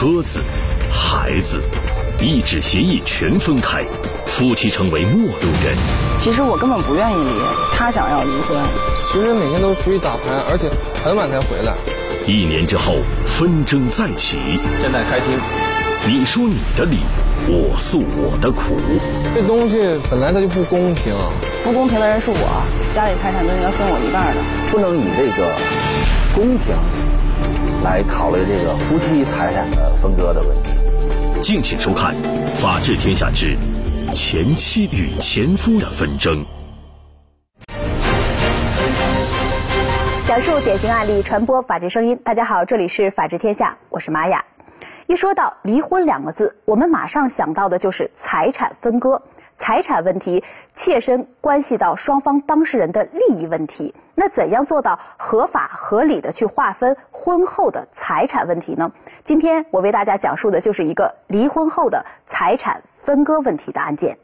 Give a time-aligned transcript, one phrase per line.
[0.00, 0.42] 房子、车子、
[0.90, 1.62] 孩子，
[2.20, 3.84] 一纸协议全分开，
[4.24, 5.76] 夫妻成为陌路人。
[6.22, 7.30] 其实我根本不愿意离，
[7.76, 8.56] 他想要离婚。
[9.12, 10.70] 其实每天都出去打牌，而且
[11.04, 11.74] 很晚才回来。
[12.26, 12.96] 一年之后，
[13.26, 14.38] 纷争再起。
[14.80, 15.38] 现在开庭，
[16.08, 17.00] 你说你的理，
[17.46, 18.80] 我诉我的苦。
[19.34, 21.12] 这东西本来它就不公平，
[21.62, 24.40] 不公平的人是我，家里财产都应该分我一半的，
[24.72, 25.52] 不能以这个
[26.34, 26.72] 公平
[27.82, 30.70] 来考虑这个夫妻财产的分割的问题。
[31.40, 32.14] 敬请收看
[32.60, 33.56] 《法治天下之
[34.12, 36.44] 前妻与前夫的纷争》。
[40.26, 42.20] 讲述典型案例，传播法治声音。
[42.22, 44.44] 大家好，这里是法治天下，我是玛雅。
[45.06, 49.22] 一说到离婚两个字，我们马上想到的就是财产分割。
[49.60, 53.94] 财产问题切身关系到双方当事人的利益问题。
[54.14, 58.90] 那怎样做到合法合理的去划分婚后的财产问题呢？
[59.22, 64.16] 今天我为大家讲述的就是一个离婚后的财产分割问题的案件。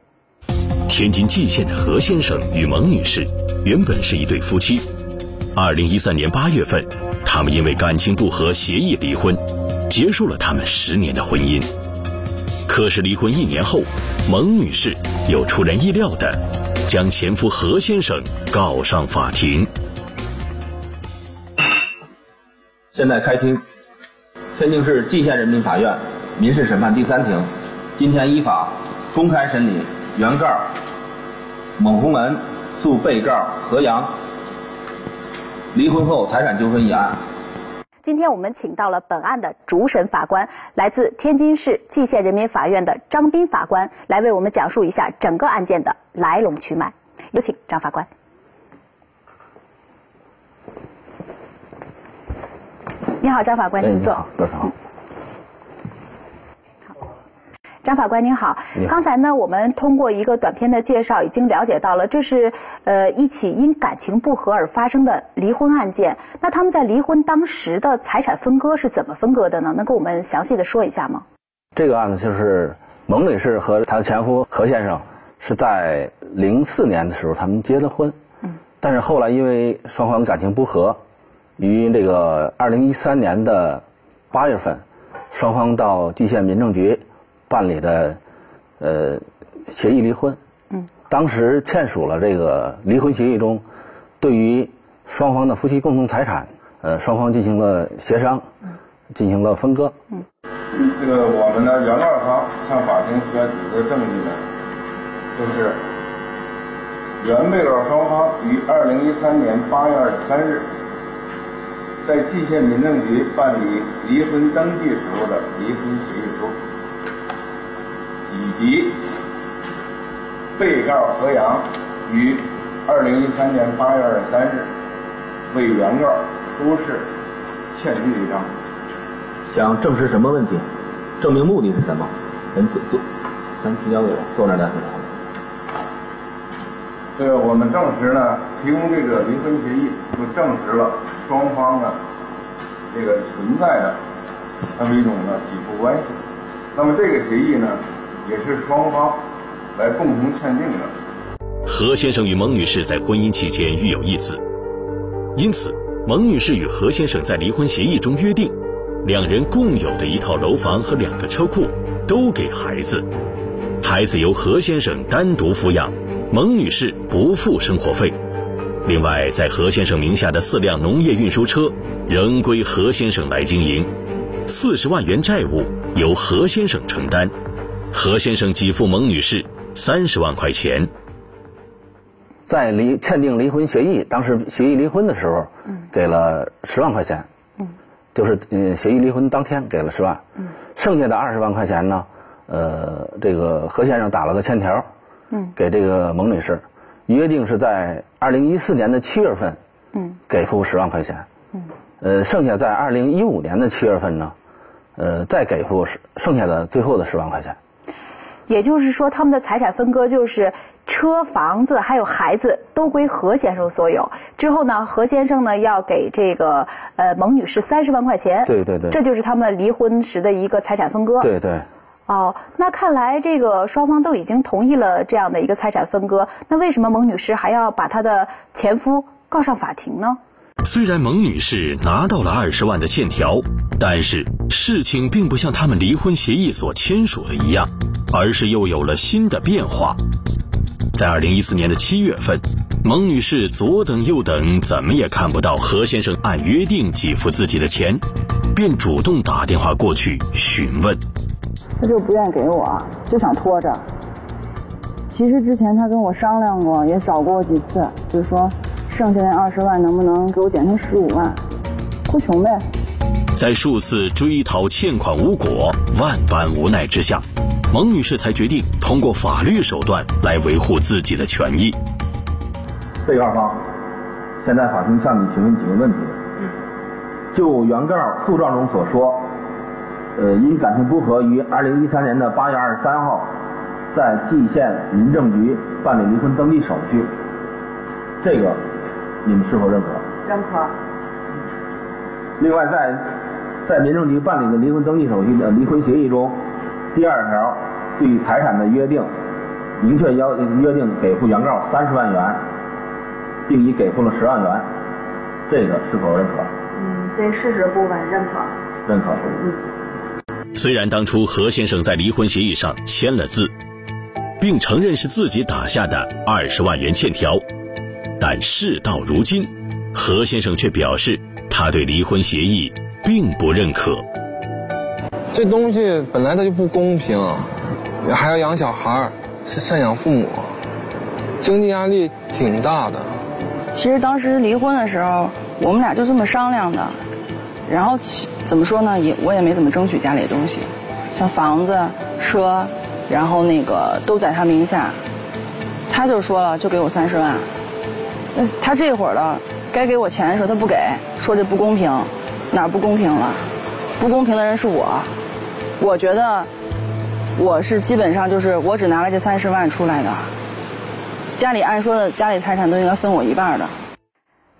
[0.88, 3.26] 天津蓟县的何先生与蒙女士
[3.66, 4.80] 原本是一对夫妻。
[5.54, 6.82] 二零一三年八月份，
[7.26, 9.36] 他们因为感情不和协议离婚，
[9.90, 11.62] 结束了他们十年的婚姻。
[12.76, 13.80] 可是离婚一年后，
[14.30, 14.94] 蒙女士
[15.30, 16.30] 又出人意料的
[16.86, 19.66] 将前夫何先生告上法庭。
[22.92, 23.58] 现在开庭，
[24.58, 25.96] 天津市蓟县人民法院
[26.38, 27.42] 民事审判第三庭，
[27.98, 28.68] 今天依法
[29.14, 29.80] 公开审理
[30.18, 30.46] 原告
[31.78, 32.36] 蒙洪文
[32.82, 34.06] 诉被告何阳。
[35.76, 37.16] 离婚后财产纠纷一案，
[38.06, 46.92] 今天我们请到了本案的主审法官，来自天津市蓟县人民法院的张斌法官，来为我们讲述一下整个案件的来龙去脉。
[47.32, 48.06] 有请张法官。
[53.20, 54.14] 你好，张法官，请坐。
[54.14, 54.70] 好。
[57.86, 58.58] 张法官您好，
[58.88, 62.52] 刚才呢，我们通过一个短片的介绍，已经了解到了这是
[62.82, 66.16] 呃一起因感情不和而发生的离婚案件。
[66.40, 69.72] 那他们在离婚当时的财产分割是怎么分割的呢？
[69.72, 71.22] 能跟我们详细的说一下吗？
[71.76, 72.74] 这个案子就是
[73.06, 75.00] 蒙女士和她的前夫何先生
[75.38, 80.96] 是在零四年的时候他们结的婚，嗯，但是后来因为双方感情不和，
[81.58, 83.80] 于这个二零一三年的
[84.32, 84.76] 八月份，
[85.30, 86.98] 双方到蓟县民政局。
[87.48, 88.16] 办理的，
[88.80, 89.18] 呃，
[89.68, 90.36] 协议离婚。
[90.70, 90.86] 嗯。
[91.08, 93.60] 当时签署了这个离婚协议中，
[94.20, 94.68] 对于
[95.06, 96.48] 双方的夫妻共同财产，
[96.82, 98.42] 呃，双方进行了协商，
[99.14, 99.92] 进行了分割。
[100.10, 100.24] 嗯。
[101.00, 104.30] 这个我们的原告方向法庭提出的证据呢，
[105.38, 105.72] 就是
[107.24, 110.60] 原被告双方于二零一三年八月二十三日，
[112.08, 116.48] 在蓟县民政局办理离婚登记时候的离婚协议书。
[118.58, 118.92] 以及
[120.58, 121.60] 被告何阳
[122.12, 122.36] 于
[122.86, 124.64] 二零一三年八月二十三日
[125.54, 126.08] 为原告
[126.56, 127.00] 出示
[127.82, 128.40] 欠据一张，
[129.54, 130.58] 想证实什么问题？
[131.20, 132.06] 证明目的是什么？
[132.54, 132.98] 咱坐坐，
[133.62, 134.72] 咱提交给我，坐那再说。
[137.18, 140.90] 这个我们证实呢，提供这个离婚协议，就证实了
[141.28, 141.92] 双方呢
[142.94, 143.94] 这个存在的
[144.78, 146.02] 那么一种呢给付关系。
[146.76, 147.68] 那么这个协议呢？
[148.28, 149.16] 也是双方
[149.78, 150.88] 来共同签订的。
[151.66, 154.38] 何先生与蒙女士在婚姻期间育有一子，
[155.36, 155.74] 因此
[156.06, 158.50] 蒙女士与何先生在离婚协议中约定，
[159.06, 161.66] 两人共有的一套楼房和两个车库
[162.06, 163.04] 都给孩子，
[163.82, 165.92] 孩子由何先生单独抚养，
[166.32, 168.12] 蒙女士不付生活费。
[168.88, 171.70] 另外，在何先生名下的四辆农业运输车
[172.08, 173.84] 仍归何先生来经营，
[174.46, 175.64] 四十万元债务
[175.96, 177.28] 由何先生承担。
[177.96, 180.86] 何先生给付蒙女士三十万块钱，
[182.44, 185.46] 在离签订离婚协议，当时协议离婚的时候，
[185.90, 187.24] 给了十万块钱，
[188.12, 190.20] 就是嗯，协议离婚当天给了十万，
[190.76, 192.06] 剩下的二十万块钱呢，
[192.48, 194.84] 呃，这个何先生打了个欠条，
[195.54, 196.60] 给这个蒙女士，
[197.06, 199.56] 约定是在二零一四年的七月份，
[200.28, 201.24] 给付十万块钱，
[202.00, 204.32] 呃，剩下在二零一五年的七月份呢，
[204.96, 205.86] 呃，再给付
[206.18, 207.56] 剩下的最后的十万块钱。
[208.46, 210.52] 也就是说，他们的财产分割就是
[210.86, 214.10] 车、房子还有孩子都归何先生所有。
[214.36, 216.66] 之后呢，何先生呢要给这个
[216.96, 218.44] 呃蒙女士三十万块钱。
[218.46, 218.90] 对对对。
[218.90, 221.20] 这就是他们离婚时的一个财产分割。
[221.20, 221.60] 对对。
[222.06, 230.18] 哦，那看来这个双方都已经同意了这样的一个财产分割，那为什么蒙女士还要把她的前夫告上法庭呢？
[230.64, 233.40] 虽然蒙女士拿到了二十万的欠条，
[233.80, 237.68] 但是事情并不像他们离婚协议所签署的一样，
[238.12, 239.96] 而是又有了新的变化。
[240.94, 242.40] 在二零一四年的七月份，
[242.82, 247.98] 蒙女士左等右等，怎么也看不到何先生按约定给付自己的钱，
[248.54, 250.96] 便主动打电话过去询问。
[251.80, 252.82] 他就不愿意给我，
[253.12, 253.70] 就想拖着。
[255.16, 258.48] 其实之前他跟我商量过，也找过我几次，就是说
[258.96, 261.34] 剩下那二十万能不能给我减成十五万，
[262.06, 262.58] 哭穷呗。
[263.34, 265.70] 在数次追讨欠款无果、
[266.00, 267.20] 万般无奈之下，
[267.76, 271.68] 蒙女士才决定通过法律手段来维护自己的权益。
[273.06, 273.52] 被告方，
[274.46, 275.98] 现在法庭向你询问几个问题。
[277.34, 277.94] 就原告
[278.24, 279.12] 诉状中所说，
[280.16, 283.20] 呃，因感情不和，于二零一三年的八月二十三号，
[283.94, 287.04] 在蓟县民政局办理离婚登记手续，
[288.24, 288.56] 这个
[289.26, 289.88] 你们是否认可？
[290.26, 290.66] 认可。
[292.40, 292.98] 另外，在
[293.68, 296.32] 在民政局办理的离婚登记手续的离婚协议中，
[296.94, 297.54] 第二条
[297.98, 299.02] 对于财产的约定，
[299.82, 302.36] 明确要约定给付原告三十万元，
[303.48, 304.60] 并已给付了十万元，
[305.50, 306.42] 这个是否认可？
[306.78, 308.32] 嗯，对事实部分认可。
[308.88, 309.06] 认可。
[309.42, 310.54] 嗯。
[310.54, 313.50] 虽然当初何先生在离婚协议上签了字，
[314.40, 317.38] 并承认是自己打下的二十万元欠条，
[318.20, 319.46] 但事到如今，
[319.92, 321.18] 何先生却表示
[321.50, 322.72] 他对离婚协议
[323.04, 323.96] 并不认可。
[325.32, 327.18] 这东西本来它就不公平，
[328.14, 329.10] 还要养小孩，
[329.46, 330.26] 是赡养父母，
[331.40, 333.00] 经济压力挺大的。
[333.72, 335.28] 其实当时离婚的时候，
[335.60, 336.86] 我们俩就这么商量的，
[337.70, 337.98] 然后
[338.44, 338.98] 怎么说呢？
[338.98, 340.58] 也我也没怎么争取家里的东西，
[341.14, 341.78] 像房子、
[342.18, 342.66] 车，
[343.10, 344.90] 然后那个都在他名下。
[345.92, 347.34] 他就说了，就给我三十万。
[348.36, 349.38] 那他这会儿了，
[349.72, 350.76] 该给我钱的时候他不给，
[351.18, 351.90] 说这不公平，
[352.50, 353.32] 哪不公平了？
[353.98, 354.86] 不公平的人是我。
[355.80, 356.44] 我觉得
[357.38, 360.10] 我是基本上就是我只拿了这三十万出来的，
[361.36, 363.68] 家里按说的家里财产都应该分我一半的。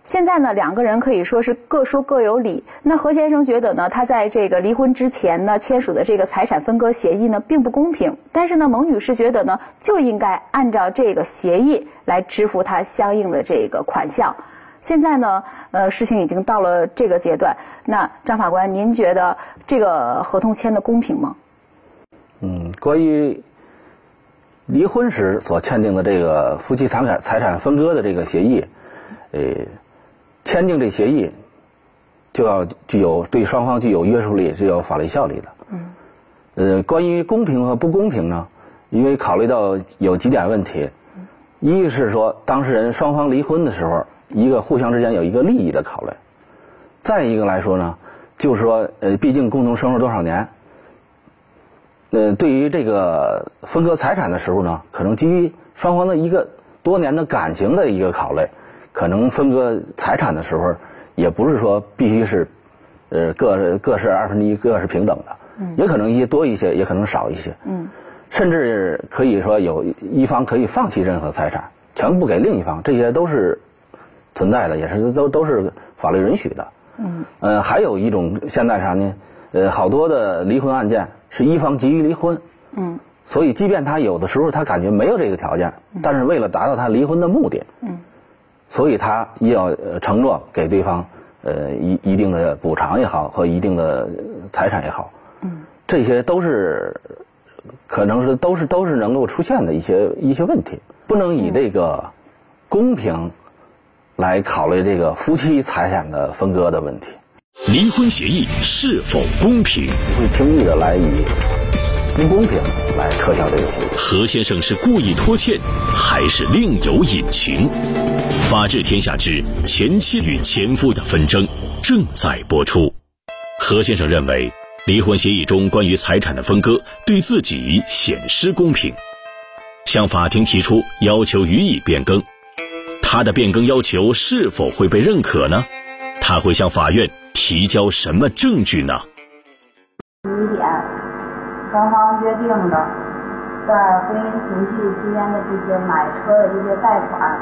[0.05, 2.65] 现在呢，两个人可以说是各说各有理。
[2.83, 8.19] 那何先生觉得呢，他在这个离婚之前呢签署的这个财产分割协议呢并不公平。
[8.31, 14.37] 但是呢，蒙女士觉得呢就应该按照这个协议来支付他相应的这个款项。
[14.81, 17.57] 现在呢，呃，事情已经到了这个阶段，
[17.87, 21.37] 那张法官，您觉得这个合同签的公平吗？
[22.41, 23.43] 嗯，关于
[24.67, 28.65] 离婚时所签订的这个夫妻财产财产分割的这个协议，
[29.33, 29.41] 呃。
[30.45, 31.29] 签订这协议，
[32.33, 35.49] 就要具有对双方具有约束力、具有法律效力的。
[35.71, 35.95] 嗯。
[36.55, 38.47] 呃，关于公平和不公平呢？
[38.91, 40.89] 因为考虑到有几点问题，
[41.59, 46.13] 一是说当事人双方离婚的时候，一个互相之间有一个利益的考虑；
[47.01, 47.99] 再一个来说呢，
[48.39, 50.47] 就是说，呃，毕竟共同生活多少年，
[52.17, 56.49] 呃，对于这个分割财产的时候呢，可能基于双方的一个
[56.83, 58.41] 多年的感情的一个考虑。
[58.91, 60.75] 可能分割财产的时候，
[61.15, 62.49] 也不是说必须是，
[63.11, 65.37] 呃，各各是二分之一，各是平等的，
[65.77, 67.55] 也可能一些多一些，也可能少一些，
[68.31, 73.59] 甚至可以说有一方可以放弃任何财产，全部给另一方，这些都是
[74.35, 76.69] 存在的，也是都都是法律允许的。
[76.97, 79.15] 嗯，呃，还有一种现在啥呢？
[79.53, 82.41] 呃，好多的离婚案件是一方急于离婚，
[82.73, 87.99] 嗯，所以即便他有的时候他感觉没有这个条件，但是为了达到他离婚的目的，嗯。
[88.71, 91.05] 所以他也要承诺给对方，
[91.43, 94.09] 呃一一定的补偿也好，和一定的
[94.51, 95.11] 财产也好，
[95.43, 96.99] 嗯，这些都是
[97.87, 102.03] 可能是都是都是能够出现的一些一些问题，不能以这个
[102.69, 103.31] 公平
[104.17, 107.13] 来考虑这个夫妻财产的分割的问题。
[107.65, 109.87] 离婚协议是否公平？
[109.87, 111.01] 不会轻易的来以
[112.15, 112.59] 不公平
[112.99, 113.89] 来撤销这个协议。
[113.97, 115.59] 何先生是故意拖欠，
[115.93, 117.69] 还是另有隐情？
[118.43, 121.49] 法治天下之前妻与前夫的纷争
[121.83, 122.95] 正在播出。
[123.59, 124.53] 何先生认为，
[124.87, 128.95] 离婚协议中关于财产的分割对自己显失公平，
[129.87, 132.23] 向法庭提出要求予以变更。
[133.03, 135.65] 他的变更要求是否会被认可呢？
[136.21, 137.11] 他会向法院
[137.47, 138.93] 提交什么证据呢？
[140.27, 140.67] 第一点，
[141.71, 142.75] 双方约定的
[143.69, 147.39] 在婚姻存续期间的这些买车的这些贷款。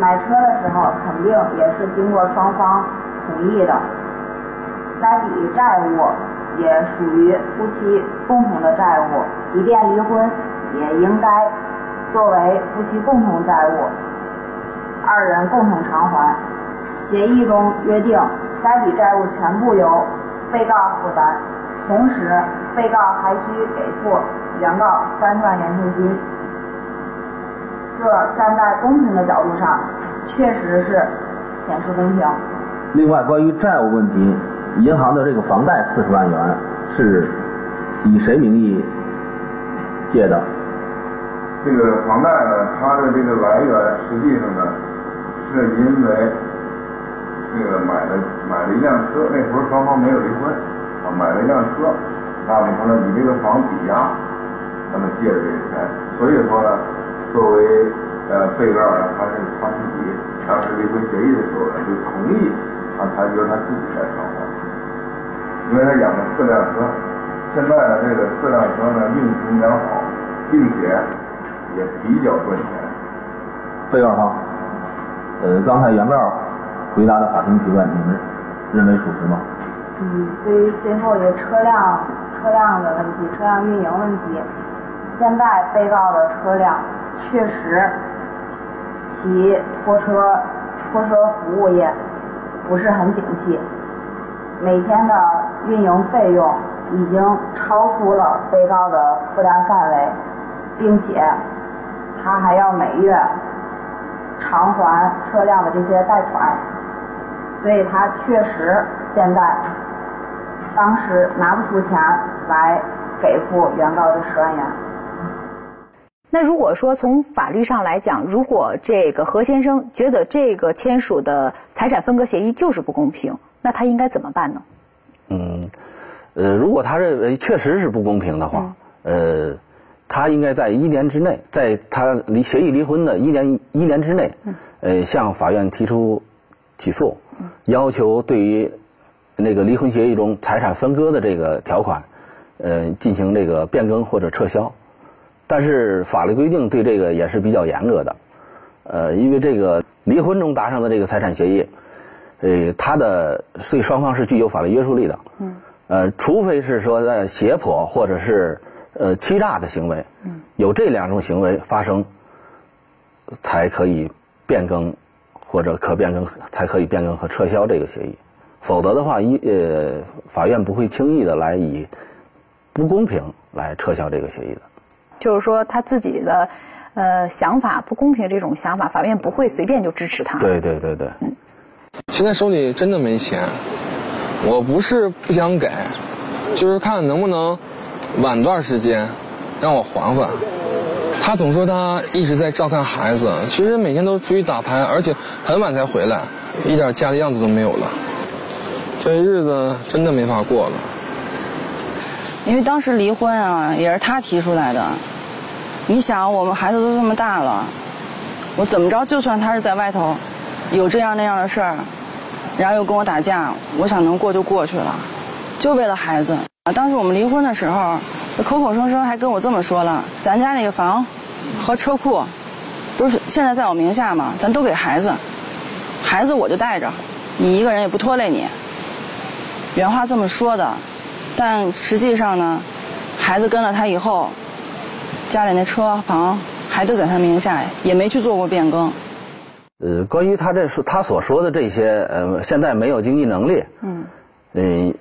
[0.00, 2.84] 买车的时候肯定也是经过双方
[3.24, 3.80] 同意的，
[5.00, 6.10] 该笔债务
[6.58, 9.22] 也属于夫妻共同的债务，
[9.54, 10.28] 即便离婚
[10.74, 11.28] 也应该
[12.12, 13.86] 作为夫妻共同债务，
[15.06, 16.34] 二人共同偿还。
[17.12, 18.18] 协议中约定，
[18.62, 20.06] 该笔债务全部由
[20.52, 21.34] 被告负担，
[21.88, 22.40] 同时
[22.76, 24.16] 被告还需给付
[24.60, 26.18] 原告三十万元定金。
[27.98, 28.04] 这
[28.36, 29.80] 站在公平的角度上，
[30.28, 31.06] 确实是
[31.66, 32.26] 显示公平。
[32.94, 34.36] 另外，关于债务问题，
[34.78, 36.38] 银行的这个房贷四十万元
[36.96, 37.28] 是
[38.04, 38.84] 以谁名义
[40.12, 40.40] 借的？
[41.64, 43.72] 这个房贷呢，它的这个来源
[44.08, 44.62] 实际上呢，
[45.52, 46.32] 是因为
[47.52, 48.16] 这个买了
[48.48, 50.52] 买了一辆车，那时候双方没有离婚，
[51.04, 51.92] 啊，买了一辆车，
[52.48, 54.10] 那么他呢你这个房抵押，
[54.92, 56.68] 那么借的这个钱，所以说呢，
[57.32, 57.62] 作为
[58.30, 60.10] 呃被告呢，他是他自己
[60.48, 62.52] 当时离婚协议的时候呢，就同意
[62.98, 64.42] 啊，他由他自己来偿还，
[65.70, 66.84] 因为他养了四辆车，
[67.54, 70.04] 现在呢这个四辆车呢运行良好，
[70.50, 70.98] 并且。
[71.74, 72.68] 也比较赚钱。
[73.90, 74.36] 被告方，
[75.42, 76.14] 呃，刚才原告
[76.94, 78.18] 回答的法庭提问，你们
[78.72, 79.38] 认为属实吗？
[80.00, 82.00] 嗯，对于最后一个车辆
[82.36, 84.40] 车辆的问题，车辆运营问题，
[85.18, 86.76] 现在被告的车辆
[87.20, 87.90] 确实
[89.22, 90.38] 其拖车
[90.92, 91.92] 拖车服务业
[92.68, 93.58] 不是很景气，
[94.60, 95.14] 每天的
[95.66, 96.54] 运营费用
[96.90, 100.08] 已经超出了被告的负担范围，
[100.78, 101.22] 并且。
[102.24, 103.18] 他还要每月
[104.38, 106.56] 偿还车辆的这些贷款，
[107.62, 109.40] 所以他确实现在
[110.74, 111.92] 当时拿不出钱
[112.48, 112.82] 来
[113.22, 114.66] 给付原告的十万元。
[116.30, 124.62] 那如果说从法律上来讲，如果这个何先生觉得这个签署的财产分割协议就是不公平，那他应该怎么办呢？
[125.28, 125.60] 嗯，
[126.34, 129.54] 呃，如果他认为确实是不公平的话，呃。
[130.14, 134.34] 他应该在一年之内，在他离协议离婚的一年一年之内，
[134.82, 136.22] 呃，向法院提出
[136.76, 137.16] 起诉，
[137.64, 138.70] 要求对于
[139.36, 142.02] 那个离婚协议中财产分割的这个条款，
[142.58, 144.72] 呃，进行这个变更或者撤销。
[145.46, 148.16] 但是法律规定对这个也是比较严格的，
[148.84, 151.66] 呃，因为这个离婚中达成的这个财产协议，
[152.40, 155.18] 呃，它的对双方是具有法律约束力的，
[155.88, 158.60] 呃，除非是说在胁迫或者是。
[158.94, 160.04] 呃，欺诈的行为，
[160.56, 162.04] 有这两种行为发生，
[163.30, 164.12] 才可以
[164.46, 164.94] 变更
[165.52, 168.16] 或者可变更，才可以变更和撤销这个协议。
[168.58, 171.86] 否则的话，一呃，法院不会轻易的来以
[172.72, 174.62] 不公平来撤销这个协议的。
[175.20, 176.48] 就是说，他自己的
[176.94, 180.38] 呃想法不公平这种想法，法院不会随便就支持他。
[180.38, 181.08] 对对对对。
[182.10, 183.46] 现在手里真的没钱，
[184.46, 185.68] 我不是不想给，
[186.56, 187.58] 就是看能不能。
[188.20, 189.08] 晚段时间，
[189.60, 190.28] 让我缓缓。
[191.24, 195.14] 他总说他一直在照看孩子，其实每天都出去打牌，而且
[195.44, 196.22] 很晚才回来，
[196.66, 197.86] 一点家的样子都没有了。
[199.00, 200.72] 这日子真的没法过了。
[202.44, 204.84] 因为当时离婚啊，也是他提出来的。
[205.86, 207.64] 你想，我们孩子都这么大了，
[208.56, 209.04] 我怎么着？
[209.04, 210.16] 就算他是在外头
[210.72, 211.76] 有这样那样的事儿，
[212.58, 214.92] 然后又跟我打架，我想能过就过去了，
[215.60, 216.36] 就为了孩子。
[216.74, 217.96] 当时我们离婚的时候，
[218.44, 221.04] 口口声声还跟我这么说了：咱家那个房
[221.62, 222.22] 和车库，
[222.96, 224.32] 不是现在在我名下吗？
[224.38, 225.12] 咱都给孩子，
[226.02, 226.90] 孩子我就带着，
[227.36, 228.46] 你一个人也不拖累你。
[229.74, 230.72] 原话这么说的，
[231.36, 232.60] 但实际上呢，
[233.18, 234.28] 孩子跟了他以后，
[235.30, 238.90] 家里那车房还都在他名下，也没去做过变更。
[239.84, 243.62] 呃，关于他这说他所说的这些，呃，现在没有经济能力。
[243.82, 244.04] 嗯。
[244.54, 244.94] 嗯。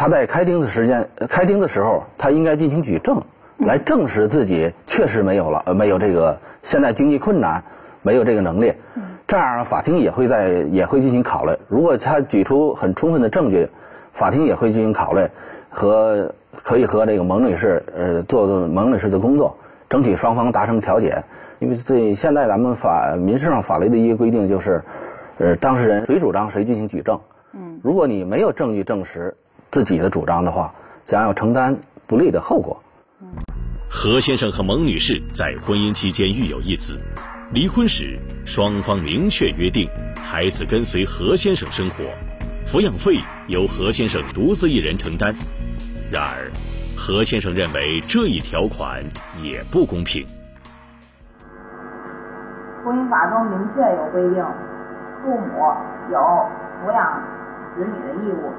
[0.00, 3.20] 他在开庭的时间，开庭的时候，他应该进行举证，
[3.58, 7.62] 来证实自己确实没有了，呃，没有这个现在经济困难，
[8.00, 8.72] 没有这个能力。
[9.26, 11.52] 这样，法庭也会在也会进行考虑。
[11.68, 13.68] 如果他举出很充分的证据，
[14.14, 15.28] 法庭也会进行考虑，
[15.68, 19.54] 和可以和这个蒙女士呃做做蒙女士的工作，
[19.90, 21.22] 争取双方达成调解。
[21.58, 24.82] 因为这现在咱们法民事上法律的一个规定就是，
[25.36, 27.20] 呃，当事人谁主张谁进行举证。
[27.52, 29.36] 嗯，如果你没有证据证实。
[29.70, 30.74] 自己的主张的话，
[31.04, 32.82] 将要承担不利的后果。
[33.88, 36.98] 何先生和蒙女士在婚姻期间育有一子，
[37.52, 42.04] 离婚时双方明确约定，孩子跟随何先生生活，
[42.66, 45.34] 抚养费由何先生独自一人承担。
[46.10, 46.50] 然而，
[46.96, 49.04] 何先生认为这一条款
[49.42, 50.26] 也不公平。
[52.84, 54.44] 婚姻法中明确有规定，
[55.22, 55.62] 父母
[56.10, 56.18] 有
[56.82, 57.22] 抚养
[57.76, 58.50] 子女的义务。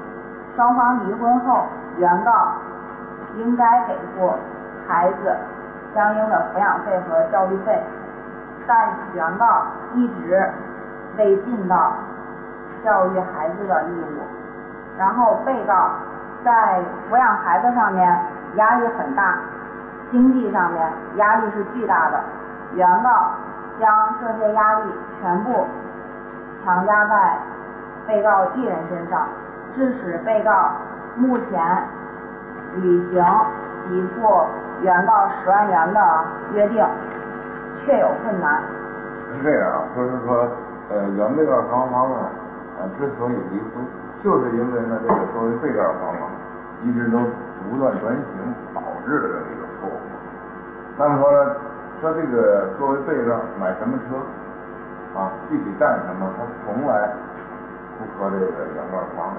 [0.56, 1.64] 双方离婚后，
[1.96, 2.32] 原告
[3.36, 4.32] 应该给付
[4.86, 5.36] 孩子
[5.94, 7.82] 相应的抚养费和教育费，
[8.66, 9.46] 但原告
[9.94, 10.50] 一直
[11.16, 11.92] 未尽到
[12.84, 14.22] 教育孩子的义务。
[14.98, 15.90] 然后被告
[16.44, 18.20] 在抚养孩子上面
[18.56, 19.38] 压力很大，
[20.10, 22.20] 经济上面压力是巨大的，
[22.74, 23.30] 原告
[23.80, 25.66] 将这些压力全部
[26.62, 27.38] 强加在
[28.06, 29.26] 被告一人身上，
[29.74, 30.50] 致使被告
[31.16, 31.88] 目前
[32.76, 33.24] 履行
[33.88, 34.44] 给付
[34.82, 36.00] 原告十万元的
[36.52, 36.84] 约定
[37.84, 38.62] 确有困难。
[39.32, 40.48] 是这样，就是说，
[40.90, 42.16] 呃，原被告双方呢，
[42.78, 43.84] 呃，之所以离婚，
[44.22, 46.28] 就是因为呢，这个作为被告方啊，
[46.82, 49.96] 一直都独断专行导致的这么一个错误。
[50.98, 51.56] 那么说呢，
[52.00, 57.08] 说这个作为被告买什么车，啊，具体干什么，他从来
[57.98, 59.32] 不和这个原告商。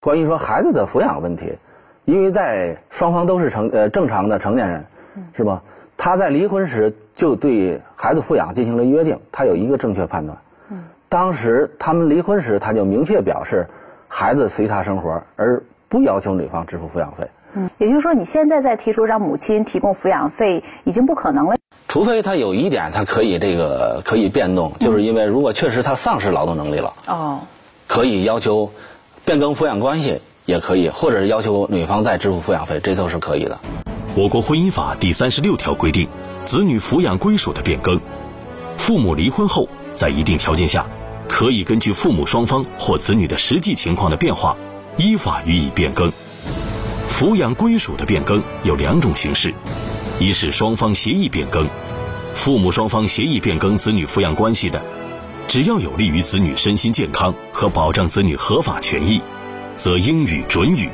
[0.00, 1.58] 关于说孩子的抚养问题，
[2.04, 4.86] 因为在双方都是成呃正常的成年人，
[5.34, 5.62] 是吧？
[5.96, 10.38] 他在离婚时就对孩子抚养进行了约定，他有一个正确判断。
[11.08, 13.66] 当时他们离婚时，他就明确表示，
[14.06, 17.26] 孩子随他生活，而不要求女方支付抚养费。
[17.54, 21.56] 嗯，也就是说，你现在再提出让母亲提供抚养费，已经不可能了。
[21.88, 27.40] 除非他有一点，他可以这个可以变动，就是因为如果确实他丧失劳动能力了，哦，
[27.86, 28.70] 可以要求
[29.28, 33.60] 变更抚养关系，也可以，或者要求女方再支付抚养费，这都是可以的。
[34.14, 36.08] 我国婚姻法第三十六条规定，
[36.46, 38.00] 子女抚养归属的变更，
[38.78, 40.86] 父母离婚后，在一定条件下，
[41.28, 44.56] 可以根据父母双方或子女的实际情况的变化，
[44.96, 46.10] 依法予以变更。
[47.06, 49.52] 抚养归属的变更有两种形式，
[50.18, 51.68] 一是双方协议变更，
[52.32, 54.82] 父母双方协议变更子女抚养关系的，
[55.48, 59.18] 只要有利于子女身心健康和保障子女合法权益，
[59.76, 60.86] 则应予准予；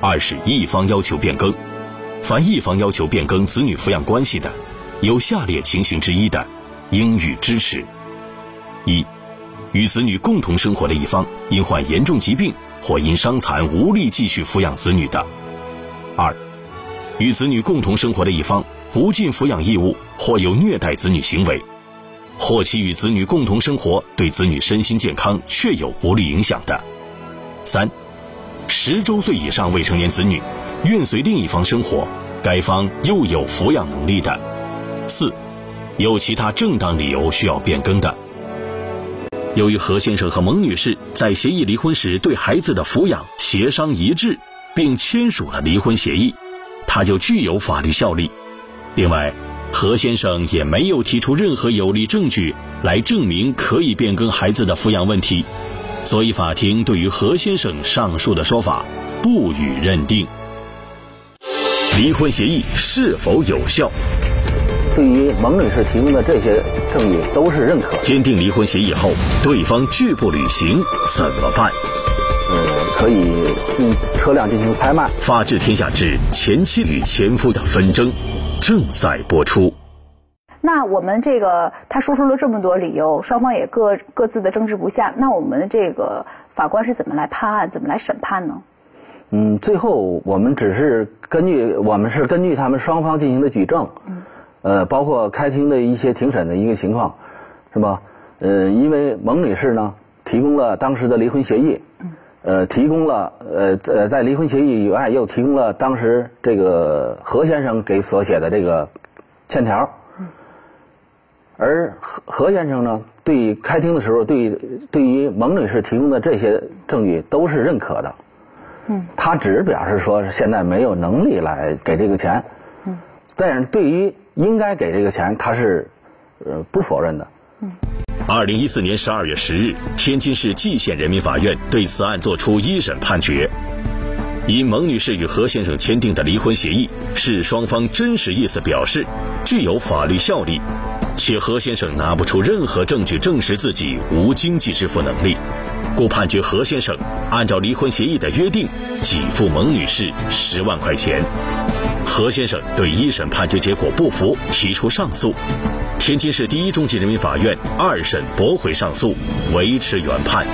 [0.00, 1.54] 二是一方要求变更。
[2.20, 4.50] 凡一方要求变更子女抚养关系的，
[5.00, 6.44] 有下列情形之一的，
[6.90, 7.84] 应予支持：
[8.84, 9.06] 一、
[9.70, 12.52] 与子女共同生活的一方因患严重疾病
[12.82, 15.24] 或因伤残无力继续抚养子女的；
[16.16, 16.34] 二、
[17.18, 21.62] 与子女共同生活的一方不尽抚养义务或有虐待子女行为，
[22.38, 26.80] 或其与子女共同生活对子女身心健康确有不利影响的；
[27.64, 27.90] 三、
[28.68, 30.40] 十周岁以上未成年子女。
[30.84, 32.06] 愿随另一方生活，
[32.40, 34.38] 该方又有抚养能力的；
[35.08, 35.32] 四，
[35.96, 38.16] 有其他正当理由需要变更的。
[39.56, 44.38] 由于何先生和蒙女士在协议离婚时对孩子的抚养协商一致，
[44.76, 46.32] 并签署了离婚协议，
[46.86, 48.30] 它就具有法律效力。
[48.94, 49.34] 另外，
[49.70, 55.44] 何先生也没有提出任何有力证据来证明可以变更孩子的抚养问题，
[56.04, 58.84] 所以法庭对于何先生上述的说法
[59.22, 60.26] 不予认定。
[61.96, 63.90] 离婚协议是否有效？
[64.96, 66.60] 对于蒙女士提供的这些
[66.92, 67.96] 证据都是认可。
[68.02, 69.12] 签订离婚协议后，
[69.44, 70.82] 对方拒不履行
[71.14, 71.70] 怎么办？
[72.50, 72.56] 呃，
[72.96, 75.08] 可以进车辆进行拍卖。
[75.20, 78.10] 法治天下之前妻与前夫的纷争
[78.60, 79.72] 正在播出。
[80.60, 85.14] 那我们这个他说出了这么多理由，双方也各各自的争执不下。
[85.16, 88.62] 那我们这个法官是怎么来判案，怎么来审判呢？
[89.30, 93.88] 嗯，最后我们只是根据我们是根据他们双方进行的举证，
[94.62, 97.14] 呃，包括开庭的一些庭审的一个情况，
[97.72, 98.00] 是吧？
[98.38, 101.82] 呃，因为蒙女士呢提供了当时的离婚协议，
[102.42, 108.88] 呃，提供了呃呃在离婚协议以外又提供了当时这个何先生给所写的这个
[109.48, 109.90] 欠条，
[111.56, 114.50] 而何何先生呢对开庭的时候对
[114.90, 118.14] 对于蒙女士提供的这些证据都是认可的。
[118.86, 122.42] 嗯，他只表示说现在没有能力来给这个钱，
[122.86, 122.98] 嗯，
[123.36, 125.86] 但是对于应该给这个钱，他是
[126.46, 127.28] 呃不否认的。
[127.60, 127.70] 嗯，
[128.30, 133.48] 二零一四年十二月十日，天津市蓟县人民法院对此案作出一审判决，
[134.46, 139.06] 因蒙女士与何先生签订的离婚协议是双方真实意思表示，
[139.46, 140.60] 具有法律效力，
[141.16, 145.34] 且何先生拿不出任何证据证实自己无经济支付能力。
[145.96, 146.94] 故判决何先生
[147.30, 148.68] 按照离婚协议的约定
[149.00, 151.24] 给付蒙女士十万块钱。
[152.08, 155.32] 何先生对一审判决结果不服，提出上诉。
[156.00, 159.14] 天津市第一中级人民法院二审驳回上诉，
[159.54, 160.44] 维持原判。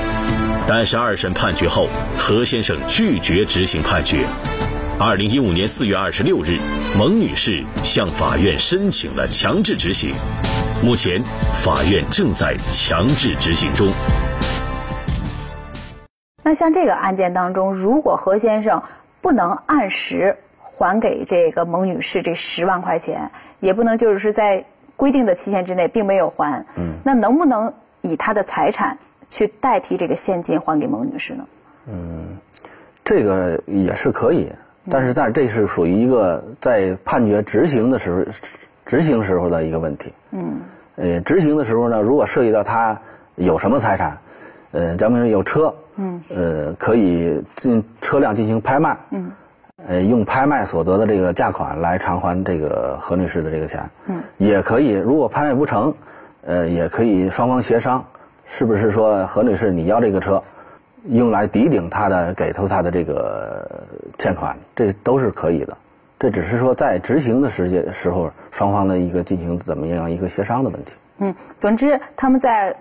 [0.67, 1.89] 但是二审判决后，
[2.19, 4.27] 何先生拒绝执行判决。
[4.99, 6.59] 二零一五年四月二十六日，
[6.99, 10.15] 蒙女士向法院申请了强制执行。
[10.83, 11.23] 目前，
[11.55, 13.91] 法院正在强制执行中。
[16.43, 18.83] 那像这个案件当中，如果何先生
[19.23, 20.37] 不能按时
[20.77, 24.65] 还给这个蒙女士这十万块钱，也不能就是在
[24.97, 31.47] 规定的期限之内并没有还，嗯，那能不能以他的财产去代替这个现金还给蒙女士呢？
[31.87, 32.39] 嗯
[33.05, 34.51] 这个也是可以，
[34.91, 38.25] 但是但这是属于一个在判决执行的时候，
[38.87, 40.13] 执行时候的一个问题。
[40.31, 40.61] 嗯。
[40.97, 42.99] 呃，执行的时候呢，如果涉及到他
[43.35, 44.17] 有什么财产，
[44.71, 49.33] 呃，咱们有车，嗯，呃，可以进车辆进行拍卖，嗯，
[49.87, 55.95] 呃，用拍卖所得的这个价款来偿还这个何女士的这个钱，嗯，也可以，如果拍卖不成，
[56.47, 58.05] 呃，也可以双方协商，
[58.47, 60.43] 是不是说何女士你要这个车？
[61.11, 65.77] 用来抵顶他的给出他的这个欠款，这都是可以的。
[66.19, 70.93] 这只是说在执行的时间时候，双方的一个进行怎么样一个协商的问题。
[71.19, 72.75] 嗯，总之他们在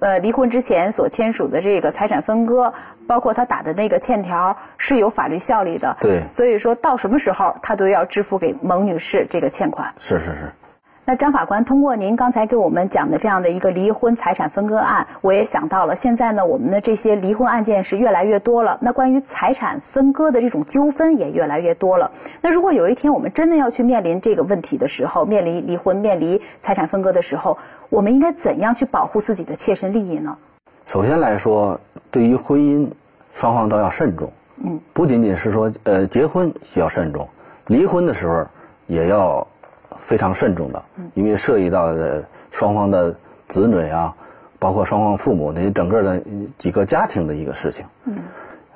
[0.00, 2.72] 呃离婚之前所签署的这个财产分割，
[3.06, 5.96] 包括他打的那个欠条是有法律效力的。
[6.00, 6.26] 对。
[6.26, 9.92] 所以说到什么时候他都要支付给蒙女士这个欠款。
[9.98, 10.52] 是是是。
[11.08, 18.78] 那张法官，通过您刚才给我们讲的这样的一个离婚财产分割案，我也想到了，现在呢，我们的这些离婚案件是越来越多了。
[18.82, 22.10] 那关于财产分割的这种纠纷也越来越多了。
[22.40, 27.56] 那如果有一天我们真的要去面临这个问题的时候，面临离婚、面临财产分割的时候，
[27.88, 30.36] 我们应该怎样去保护自己的切身利益呢？
[30.86, 32.90] 首先来说，对于婚姻，
[33.32, 34.32] 双方都要慎重。
[34.56, 37.28] 嗯，不仅仅是说，呃，结婚需要慎重，
[37.68, 38.44] 离婚的时候
[38.88, 39.46] 也要。
[39.98, 40.82] 非常慎重的，
[41.14, 43.14] 因为涉及到的双方的
[43.48, 44.14] 子女啊，
[44.58, 46.22] 包括双方父母的整个的
[46.58, 47.84] 几个家庭的一个事情。
[48.04, 48.18] 嗯，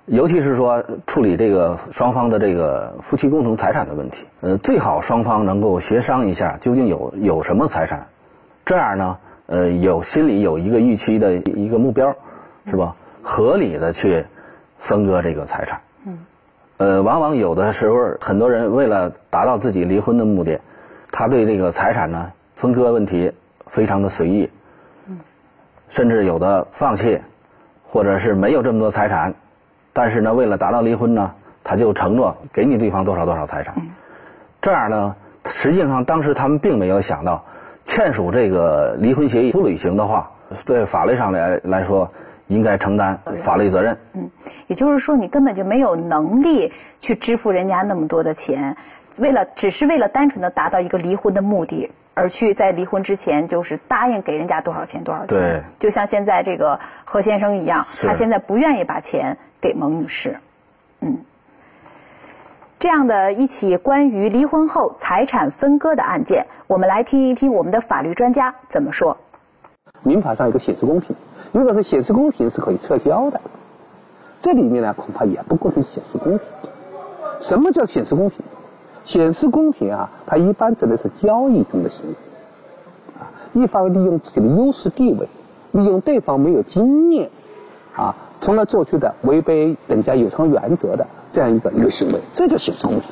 [0.07, 8.07] 尤其是说处理这个双方的这个夫妻共同财产的问题，呃，最好双方能够协商一下究竟有有什么财产，
[8.65, 12.15] 这样呢，呃，有心里有一个预期的一个目标，
[12.67, 12.97] 是吧？
[13.23, 14.25] 合理的去
[14.79, 15.81] 分割这个财产。
[16.07, 16.19] 嗯，
[16.79, 20.61] 呃，往往有的时候很多人为了达到自己离婚的目的。
[21.11, 23.33] 他对这个财产呢分割问题
[23.67, 24.49] 非常的随意，
[25.89, 27.21] 甚至有的放弃，
[27.85, 29.35] 或者是没有这么多财产，
[29.93, 31.33] 但是呢，为了达到离婚呢，
[31.65, 33.75] 他就承诺给你对方多少多少财产，
[34.63, 37.45] 这样呢，实际上当时他们并没有想到，
[37.85, 40.31] 签署这个离婚协议不履行的话，
[40.65, 42.11] 对法律上来来说
[42.49, 43.97] 应该承担法律责任。
[44.13, 44.31] 嗯，
[44.67, 48.77] 也就是说，你根本就没有能力去支付人家那么多的钱。
[49.17, 60.39] 为了只是为了单纯的达到一个离婚的目的，而去在离婚之前就是答应给人家多少钱多少钱，对，就像现在这个何先生一样，他现在不愿意把钱给蒙女士，
[61.01, 61.19] 嗯，
[62.79, 69.19] 这样的一起关于离婚后财产分割的案件，我们来听一听我们的法律专家怎么说。
[70.03, 71.15] 民法上有个显示公平，
[71.53, 73.41] 如果是显示公平是可以撤销的，
[74.41, 76.47] 这里面呢恐怕也不构成显示公平。
[77.41, 78.41] 什么叫显示公平？
[79.05, 82.15] 显示公平啊，它一般指的是交易中的行为，
[83.19, 85.29] 啊，一方利用自己的优势地位，
[85.73, 87.31] 利用对方没有经验，
[87.97, 93.11] 啊，从而做出的违背人家有偿原则的这样一个一个行为，这叫显示公平。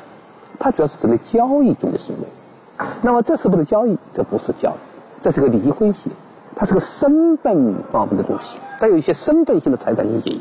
[0.59, 2.87] 它主要是指的交易中的行为。
[3.03, 3.97] 那么这是不是交易？
[4.13, 6.13] 这不是交易，这是个离婚协议，
[6.55, 10.41] 它是个身份方面的东西，带有一些身份性的财产性协议。